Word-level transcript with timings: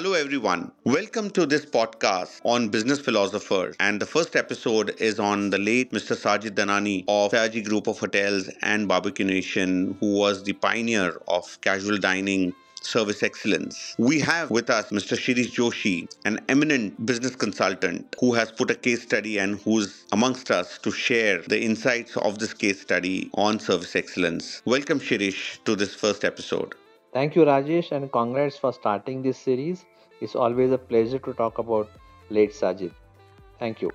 Hello, 0.00 0.12
everyone. 0.12 0.70
Welcome 0.84 1.28
to 1.30 1.44
this 1.44 1.66
podcast 1.66 2.40
on 2.44 2.68
business 2.68 3.00
philosophers. 3.00 3.74
And 3.80 4.00
the 4.00 4.06
first 4.06 4.36
episode 4.36 4.94
is 5.00 5.18
on 5.18 5.50
the 5.50 5.58
late 5.58 5.90
Mr. 5.90 6.14
Sajid 6.16 6.50
Dhanani 6.50 7.02
of 7.08 7.32
Sayaji 7.32 7.64
Group 7.64 7.88
of 7.88 7.98
Hotels 7.98 8.48
and 8.62 8.86
Barbeque 8.86 9.26
Nation, 9.26 9.96
who 9.98 10.14
was 10.14 10.44
the 10.44 10.52
pioneer 10.52 11.20
of 11.26 11.60
casual 11.62 11.98
dining 11.98 12.54
service 12.80 13.24
excellence. 13.24 13.96
We 13.98 14.20
have 14.20 14.52
with 14.52 14.70
us 14.70 14.90
Mr. 14.90 15.18
Shirish 15.18 15.50
Joshi, 15.56 16.08
an 16.24 16.38
eminent 16.48 17.04
business 17.04 17.34
consultant 17.34 18.14
who 18.20 18.34
has 18.34 18.52
put 18.52 18.70
a 18.70 18.76
case 18.76 19.02
study 19.02 19.38
and 19.38 19.58
who's 19.62 20.04
amongst 20.12 20.52
us 20.52 20.78
to 20.78 20.92
share 20.92 21.42
the 21.42 21.60
insights 21.60 22.16
of 22.18 22.38
this 22.38 22.54
case 22.54 22.80
study 22.80 23.30
on 23.34 23.58
service 23.58 23.96
excellence. 23.96 24.62
Welcome, 24.64 25.00
Shirish, 25.00 25.58
to 25.64 25.74
this 25.74 25.92
first 25.92 26.24
episode. 26.24 26.76
Thank 27.18 27.34
you, 27.34 27.44
Rajesh, 27.44 27.90
and 27.90 28.12
congrats 28.12 28.56
for 28.56 28.72
starting 28.72 29.22
this 29.22 29.38
series. 29.38 29.84
It's 30.20 30.36
always 30.36 30.70
a 30.70 30.78
pleasure 30.78 31.18
to 31.18 31.32
talk 31.32 31.58
about 31.58 31.90
late 32.30 32.52
Sajid. 32.52 32.92
Thank 33.58 33.82
you. 33.82 33.90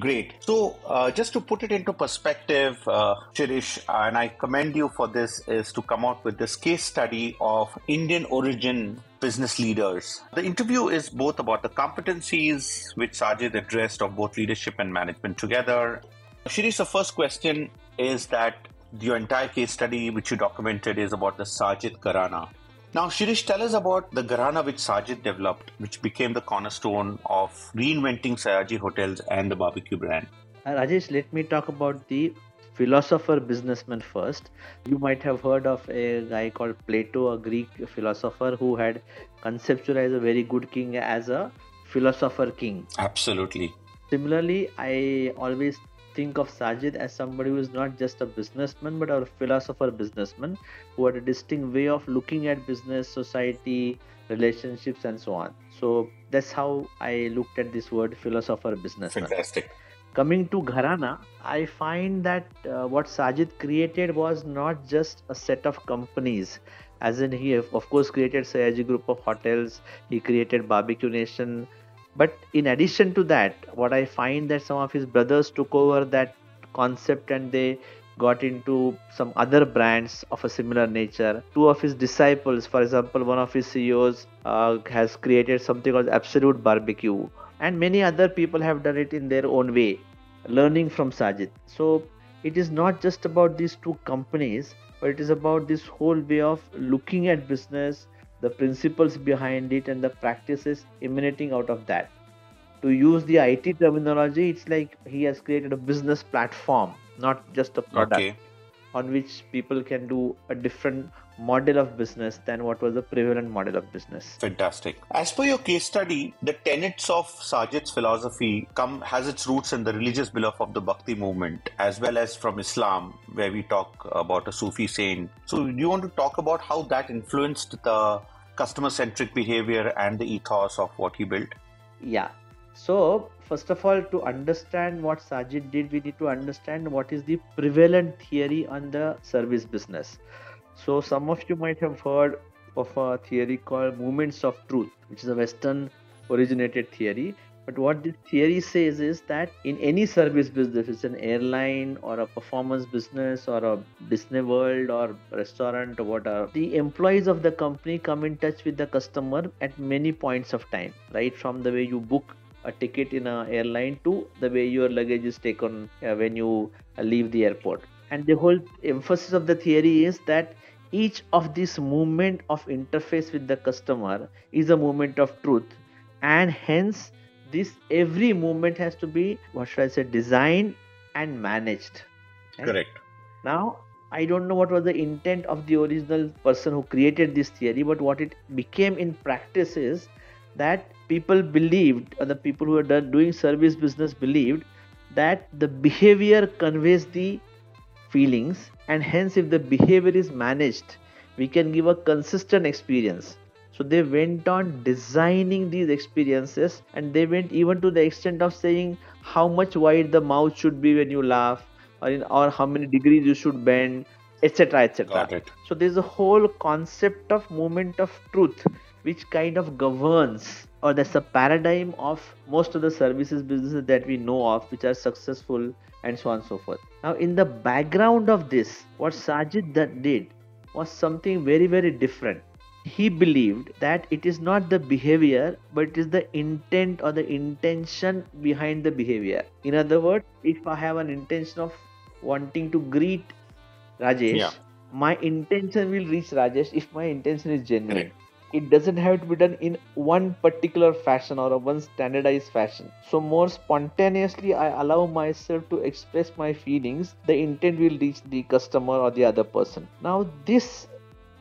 Great. 0.00 0.34
So, 0.40 0.76
uh, 0.84 1.12
just 1.12 1.32
to 1.34 1.40
put 1.40 1.62
it 1.62 1.70
into 1.70 1.92
perspective, 1.92 2.76
uh, 2.88 3.14
Shirish, 3.34 3.78
and 3.88 4.18
I 4.18 4.26
commend 4.26 4.74
you 4.74 4.88
for 4.96 5.06
this, 5.06 5.46
is 5.46 5.72
to 5.74 5.82
come 5.82 6.04
out 6.04 6.24
with 6.24 6.38
this 6.38 6.56
case 6.56 6.82
study 6.82 7.36
of 7.40 7.78
Indian 7.86 8.24
origin 8.24 9.00
business 9.20 9.60
leaders. 9.60 10.20
The 10.34 10.42
interview 10.42 10.88
is 10.88 11.08
both 11.08 11.38
about 11.38 11.62
the 11.62 11.68
competencies 11.68 12.96
which 12.96 13.12
Sajid 13.12 13.54
addressed 13.54 14.02
of 14.02 14.16
both 14.16 14.36
leadership 14.36 14.74
and 14.80 14.92
management 14.92 15.38
together. 15.38 16.02
Shirish, 16.46 16.78
the 16.78 16.86
first 16.96 17.14
question 17.14 17.70
is 17.96 18.26
that 18.26 18.66
your 18.98 19.16
entire 19.16 19.48
case 19.48 19.70
study 19.70 20.10
which 20.10 20.30
you 20.30 20.36
documented 20.36 20.98
is 20.98 21.12
about 21.12 21.36
the 21.36 21.44
Sajid 21.44 21.98
Gharana. 22.00 22.48
Now, 22.92 23.06
Shirish, 23.06 23.46
tell 23.46 23.62
us 23.62 23.72
about 23.72 24.12
the 24.12 24.24
Gharana 24.24 24.64
which 24.64 24.76
Sajid 24.76 25.22
developed, 25.22 25.70
which 25.78 26.02
became 26.02 26.32
the 26.32 26.40
cornerstone 26.40 27.20
of 27.24 27.52
reinventing 27.76 28.32
Sayaji 28.32 28.78
Hotels 28.78 29.20
and 29.30 29.48
the 29.48 29.54
barbecue 29.54 29.96
brand. 29.96 30.26
Uh, 30.66 30.70
Rajesh, 30.70 31.10
let 31.12 31.32
me 31.32 31.44
talk 31.44 31.68
about 31.68 32.08
the 32.08 32.32
philosopher 32.74 33.38
businessman 33.38 34.00
first. 34.00 34.50
You 34.86 34.98
might 34.98 35.22
have 35.22 35.40
heard 35.40 35.66
of 35.66 35.88
a 35.88 36.22
guy 36.22 36.50
called 36.50 36.74
Plato, 36.86 37.32
a 37.32 37.38
Greek 37.38 37.68
philosopher 37.94 38.56
who 38.56 38.74
had 38.74 39.02
conceptualized 39.42 40.16
a 40.16 40.20
very 40.20 40.42
good 40.42 40.70
king 40.72 40.96
as 40.96 41.28
a 41.28 41.52
philosopher 41.86 42.50
king. 42.50 42.86
Absolutely. 42.98 43.72
Similarly, 44.10 44.70
I 44.78 45.32
always 45.36 45.78
think 46.20 46.38
of 46.44 46.54
Sajid 46.58 46.96
as 47.08 47.14
somebody 47.22 47.50
who 47.50 47.58
is 47.64 47.72
not 47.80 47.98
just 48.04 48.20
a 48.20 48.26
businessman 48.38 48.98
but 49.02 49.10
a 49.16 49.26
philosopher 49.42 49.90
businessman 49.90 50.56
who 50.94 51.06
had 51.06 51.16
a 51.16 51.26
distinct 51.32 51.74
way 51.74 51.88
of 51.88 52.08
looking 52.08 52.48
at 52.54 52.66
business, 52.66 53.08
society, 53.08 53.98
relationships, 54.30 55.04
and 55.04 55.20
so 55.20 55.34
on. 55.34 55.54
So 55.78 56.08
that's 56.30 56.52
how 56.52 56.88
I 57.00 57.30
looked 57.36 57.58
at 57.58 57.72
this 57.72 57.90
word 57.90 58.16
philosopher 58.16 58.76
businessman. 58.76 59.26
Fantastic. 59.26 59.70
Coming 60.14 60.46
to 60.48 60.62
Gharana, 60.62 61.18
I 61.44 61.66
find 61.66 62.24
that 62.24 62.46
uh, 62.68 62.86
what 62.86 63.06
Sajid 63.06 63.58
created 63.58 64.14
was 64.14 64.44
not 64.44 64.86
just 64.88 65.22
a 65.28 65.34
set 65.34 65.66
of 65.66 65.84
companies, 65.86 66.58
as 67.00 67.20
in 67.20 67.32
he, 67.32 67.52
of 67.54 67.90
course, 67.90 68.10
created 68.10 68.44
Sayaji 68.44 68.86
Group 68.86 69.08
of 69.08 69.20
Hotels, 69.20 69.80
he 70.10 70.18
created 70.20 70.68
Barbeque 70.68 71.04
Nation, 71.04 71.68
but 72.16 72.36
in 72.52 72.66
addition 72.68 73.14
to 73.14 73.22
that 73.24 73.54
what 73.76 73.92
i 73.92 74.04
find 74.04 74.50
that 74.50 74.62
some 74.62 74.78
of 74.78 74.92
his 74.92 75.06
brothers 75.06 75.50
took 75.50 75.74
over 75.74 76.04
that 76.04 76.34
concept 76.72 77.30
and 77.30 77.52
they 77.52 77.78
got 78.20 78.44
into 78.44 78.96
some 79.18 79.32
other 79.36 79.64
brands 79.64 80.24
of 80.30 80.44
a 80.44 80.48
similar 80.48 80.86
nature. 80.86 81.42
Two 81.54 81.68
of 81.68 81.80
his 81.80 81.94
disciples 81.94 82.66
for 82.66 82.82
example 82.82 83.24
one 83.24 83.38
of 83.38 83.52
his 83.52 83.66
ceos 83.66 84.26
uh, 84.44 84.78
has 84.98 85.16
created 85.16 85.62
something 85.62 85.92
called 85.92 86.08
absolute 86.08 86.62
barbecue. 86.62 87.28
And 87.60 87.78
many 87.78 88.02
other 88.02 88.28
people 88.28 88.60
have 88.60 88.82
done 88.82 88.96
it 88.96 89.12
in 89.12 89.28
their 89.28 89.46
own 89.46 89.74
way 89.74 90.00
learning 90.48 90.90
from 90.90 91.10
sajid. 91.10 91.50
So 91.66 92.02
it 92.42 92.56
is 92.56 92.70
not 92.70 93.00
just 93.00 93.24
about 93.24 93.58
these 93.58 93.76
two 93.82 93.98
companies 94.04 94.74
but 95.00 95.10
it 95.10 95.20
is 95.20 95.30
about 95.30 95.66
this 95.66 95.86
whole 95.86 96.20
way 96.20 96.40
of 96.40 96.62
looking 96.74 97.28
at 97.28 97.48
business 97.48 98.06
the 98.40 98.50
principles 98.50 99.16
behind 99.16 99.72
it 99.72 99.88
and 99.88 100.02
the 100.02 100.10
practices 100.10 100.86
emanating 101.02 101.52
out 101.52 101.70
of 101.70 101.86
that 101.86 102.10
to 102.82 102.90
use 102.90 103.24
the 103.24 103.36
IT 103.36 103.78
terminology, 103.78 104.50
it's 104.50 104.68
like 104.68 104.96
he 105.06 105.22
has 105.24 105.40
created 105.40 105.72
a 105.72 105.76
business 105.76 106.22
platform, 106.22 106.94
not 107.18 107.52
just 107.52 107.76
a 107.78 107.82
product 107.82 108.20
okay. 108.20 108.36
on 108.94 109.12
which 109.12 109.44
people 109.52 109.82
can 109.82 110.06
do 110.06 110.34
a 110.48 110.54
different 110.54 111.10
model 111.40 111.78
of 111.78 111.96
business 111.96 112.38
than 112.44 112.62
what 112.64 112.80
was 112.82 112.94
the 112.94 113.02
prevalent 113.02 113.50
model 113.50 113.76
of 113.76 113.90
business. 113.92 114.36
Fantastic. 114.40 114.96
As 115.10 115.32
per 115.32 115.44
your 115.44 115.58
case 115.58 115.84
study, 115.84 116.34
the 116.42 116.52
tenets 116.52 117.08
of 117.08 117.26
Sajid's 117.26 117.90
philosophy 117.90 118.68
come 118.74 119.00
has 119.00 119.26
its 119.26 119.46
roots 119.46 119.72
in 119.72 119.84
the 119.84 119.92
religious 119.92 120.28
belief 120.28 120.60
of 120.60 120.74
the 120.74 120.80
Bhakti 120.80 121.14
movement, 121.14 121.70
as 121.78 121.98
well 122.00 122.18
as 122.18 122.36
from 122.36 122.58
Islam, 122.58 123.14
where 123.32 123.50
we 123.50 123.62
talk 123.62 124.06
about 124.12 124.46
a 124.48 124.52
Sufi 124.52 124.86
saint. 124.86 125.30
So, 125.46 125.66
do 125.66 125.76
you 125.76 125.88
want 125.88 126.02
to 126.02 126.10
talk 126.10 126.38
about 126.38 126.60
how 126.60 126.82
that 126.82 127.10
influenced 127.10 127.82
the 127.82 128.20
customer 128.56 128.90
centric 128.90 129.34
behavior 129.34 129.92
and 129.96 130.18
the 130.18 130.30
ethos 130.34 130.78
of 130.78 130.90
what 130.98 131.16
he 131.16 131.24
built? 131.24 131.48
Yeah. 132.02 132.28
So, 132.74 133.30
first 133.40 133.70
of 133.70 133.84
all, 133.84 134.02
to 134.02 134.22
understand 134.22 135.02
what 135.02 135.20
Sajid 135.20 135.70
did, 135.70 135.90
we 135.92 136.00
need 136.00 136.18
to 136.18 136.28
understand 136.28 136.86
what 136.88 137.12
is 137.12 137.24
the 137.24 137.38
prevalent 137.56 138.18
theory 138.20 138.66
on 138.66 138.90
the 138.90 139.16
service 139.22 139.64
business. 139.64 140.18
So, 140.84 141.00
some 141.00 141.30
of 141.30 141.44
you 141.48 141.56
might 141.56 141.78
have 141.80 142.00
heard 142.00 142.38
of 142.76 142.96
a 142.96 143.18
theory 143.18 143.58
called 143.58 143.98
movements 143.98 144.44
of 144.44 144.56
truth, 144.68 144.90
which 145.08 145.22
is 145.22 145.28
a 145.28 145.34
Western 145.34 145.90
originated 146.30 146.90
theory 146.92 147.34
but 147.70 147.78
what 147.78 148.02
the 148.02 148.12
theory 148.28 148.60
says 148.60 148.98
is 148.98 149.20
that 149.28 149.50
in 149.64 149.76
any 149.78 150.04
service 150.04 150.48
business, 150.48 150.88
it's 150.88 151.04
an 151.04 151.14
airline 151.16 151.98
or 152.02 152.18
a 152.18 152.26
performance 152.26 152.84
business 152.84 153.46
or 153.46 153.64
a 153.64 153.78
Disney 154.08 154.40
World 154.40 154.90
or 154.90 155.14
restaurant 155.30 156.00
or 156.00 156.04
whatever, 156.04 156.50
the 156.52 156.74
employees 156.74 157.28
of 157.28 157.42
the 157.42 157.52
company 157.52 157.98
come 157.98 158.24
in 158.24 158.36
touch 158.38 158.64
with 158.64 158.76
the 158.76 158.86
customer 158.86 159.50
at 159.60 159.78
many 159.78 160.10
points 160.10 160.52
of 160.52 160.68
time, 160.70 160.92
right? 161.12 161.36
From 161.36 161.62
the 161.62 161.70
way 161.70 161.82
you 161.82 162.00
book 162.00 162.34
a 162.64 162.72
ticket 162.72 163.12
in 163.12 163.28
an 163.28 163.48
airline 163.48 164.00
to 164.02 164.26
the 164.40 164.50
way 164.50 164.66
your 164.66 164.88
luggage 164.88 165.24
is 165.24 165.38
taken 165.38 165.88
uh, 166.02 166.14
when 166.14 166.34
you 166.34 166.72
leave 166.98 167.30
the 167.30 167.44
airport. 167.44 167.82
And 168.10 168.26
the 168.26 168.34
whole 168.36 168.58
emphasis 168.84 169.32
of 169.32 169.46
the 169.46 169.54
theory 169.54 170.04
is 170.04 170.20
that 170.26 170.54
each 170.92 171.22
of 171.32 171.54
this 171.54 171.78
movement 171.78 172.40
of 172.50 172.64
interface 172.66 173.32
with 173.32 173.46
the 173.46 173.56
customer 173.56 174.28
is 174.52 174.70
a 174.70 174.76
movement 174.76 175.18
of 175.18 175.40
truth. 175.42 175.66
And 176.22 176.50
hence 176.50 177.12
this 177.52 177.72
every 177.90 178.32
movement 178.32 178.78
has 178.78 178.94
to 178.96 179.06
be 179.06 179.38
what 179.52 179.68
should 179.68 179.84
i 179.84 179.88
say 179.88 180.02
designed 180.04 180.74
and 181.14 181.40
managed. 181.42 182.02
Right? 182.58 182.66
correct. 182.66 182.98
Now 183.44 183.78
i 184.12 184.24
don't 184.24 184.48
know 184.48 184.54
what 184.54 184.70
was 184.70 184.84
the 184.84 184.94
intent 184.94 185.46
of 185.46 185.66
the 185.66 185.76
original 185.76 186.28
person 186.44 186.72
who 186.72 186.82
created 186.94 187.34
this 187.34 187.50
theory 187.50 187.82
but 187.82 188.00
what 188.00 188.20
it 188.20 188.34
became 188.56 188.98
in 188.98 189.14
practice 189.28 189.76
is 189.76 190.08
that 190.56 190.90
people 191.08 191.42
believed 191.42 192.14
or 192.18 192.26
the 192.26 192.34
people 192.34 192.66
who 192.66 192.78
are 192.78 193.00
doing 193.00 193.32
service 193.32 193.76
business 193.76 194.12
believed 194.14 194.64
that 195.14 195.48
the 195.58 195.68
behavior 195.68 196.46
conveys 196.46 197.06
the 197.06 197.40
feelings 198.10 198.70
and 198.88 199.02
hence 199.02 199.36
if 199.36 199.50
the 199.50 199.58
behavior 199.58 200.12
is 200.22 200.30
managed 200.30 200.96
we 201.36 201.48
can 201.48 201.72
give 201.72 201.86
a 201.86 201.94
consistent 201.94 202.66
experience. 202.66 203.36
So 203.72 203.82
they 203.84 204.02
went 204.02 204.46
on 204.48 204.82
designing 204.82 205.70
these 205.70 205.88
experiences 205.88 206.82
and 206.94 207.14
they 207.14 207.24
went 207.26 207.50
even 207.52 207.80
to 207.80 207.90
the 207.90 208.02
extent 208.02 208.42
of 208.42 208.54
saying 208.54 208.98
how 209.22 209.48
much 209.48 209.76
wide 209.76 210.12
the 210.12 210.20
mouth 210.20 210.56
should 210.58 210.82
be 210.82 210.94
when 210.96 211.10
you 211.10 211.22
laugh 211.22 211.64
or, 212.02 212.10
in, 212.10 212.22
or 212.24 212.50
how 212.50 212.66
many 212.66 212.86
degrees 212.86 213.24
you 213.24 213.34
should 213.34 213.64
bend, 213.64 214.04
etc. 214.42 214.82
etc. 214.82 215.42
So 215.66 215.74
there's 215.74 215.96
a 215.96 216.02
whole 216.02 216.48
concept 216.48 217.32
of 217.32 217.50
moment 217.50 218.00
of 218.00 218.18
truth 218.32 218.66
which 219.02 219.28
kind 219.30 219.56
of 219.56 219.78
governs 219.78 220.66
or 220.82 220.92
that's 220.94 221.14
a 221.14 221.20
paradigm 221.20 221.94
of 221.98 222.22
most 222.48 222.74
of 222.74 222.82
the 222.82 222.90
services 222.90 223.42
businesses 223.42 223.84
that 223.86 224.06
we 224.06 224.16
know 224.16 224.46
of 224.48 224.70
which 224.70 224.84
are 224.84 224.94
successful 224.94 225.72
and 226.04 226.18
so 226.18 226.30
on 226.30 226.38
and 226.38 226.48
so 226.48 226.58
forth. 226.58 226.80
Now 227.02 227.14
in 227.14 227.34
the 227.34 227.44
background 227.44 228.28
of 228.28 228.50
this, 228.50 228.84
what 228.98 229.12
Sajid 229.12 229.74
that 229.74 230.02
did 230.02 230.28
was 230.74 230.90
something 230.90 231.44
very 231.44 231.66
very 231.66 231.90
different 231.90 232.42
he 232.84 233.08
believed 233.10 233.70
that 233.80 234.06
it 234.10 234.24
is 234.24 234.40
not 234.40 234.70
the 234.70 234.78
behavior 234.78 235.56
but 235.74 235.88
it 235.88 235.98
is 235.98 236.08
the 236.08 236.24
intent 236.36 237.02
or 237.02 237.12
the 237.12 237.26
intention 237.30 238.24
behind 238.40 238.82
the 238.82 238.90
behavior 238.90 239.44
in 239.64 239.74
other 239.74 240.00
words 240.00 240.24
if 240.42 240.66
i 240.66 240.74
have 240.74 240.96
an 240.96 241.10
intention 241.10 241.60
of 241.60 241.74
wanting 242.22 242.70
to 242.70 242.80
greet 242.96 243.34
rajesh 244.04 244.40
yeah. 244.40 244.50
my 245.04 245.12
intention 245.30 245.90
will 245.94 246.08
reach 246.14 246.32
rajesh 246.40 246.72
if 246.82 246.92
my 246.98 247.04
intention 247.04 247.54
is 247.56 247.62
genuine 247.70 247.96
right. 247.96 248.12
it 248.58 248.68
doesn't 248.74 249.00
have 249.06 249.20
to 249.22 249.26
be 249.32 249.36
done 249.42 249.56
in 249.68 249.78
one 249.94 250.28
particular 250.46 250.92
fashion 251.08 251.38
or 251.38 251.48
a 251.56 251.58
one 251.70 251.80
standardized 251.80 252.52
fashion 252.58 252.92
so 253.10 253.20
more 253.20 253.48
spontaneously 253.56 254.54
i 254.66 254.68
allow 254.84 255.00
myself 255.18 255.68
to 255.74 255.82
express 255.90 256.32
my 256.44 256.52
feelings 256.52 257.14
the 257.32 257.36
intent 257.48 257.84
will 257.86 257.98
reach 258.06 258.22
the 258.36 258.42
customer 258.54 258.96
or 259.08 259.10
the 259.18 259.24
other 259.32 259.44
person 259.58 259.86
now 260.08 260.16
this 260.46 260.72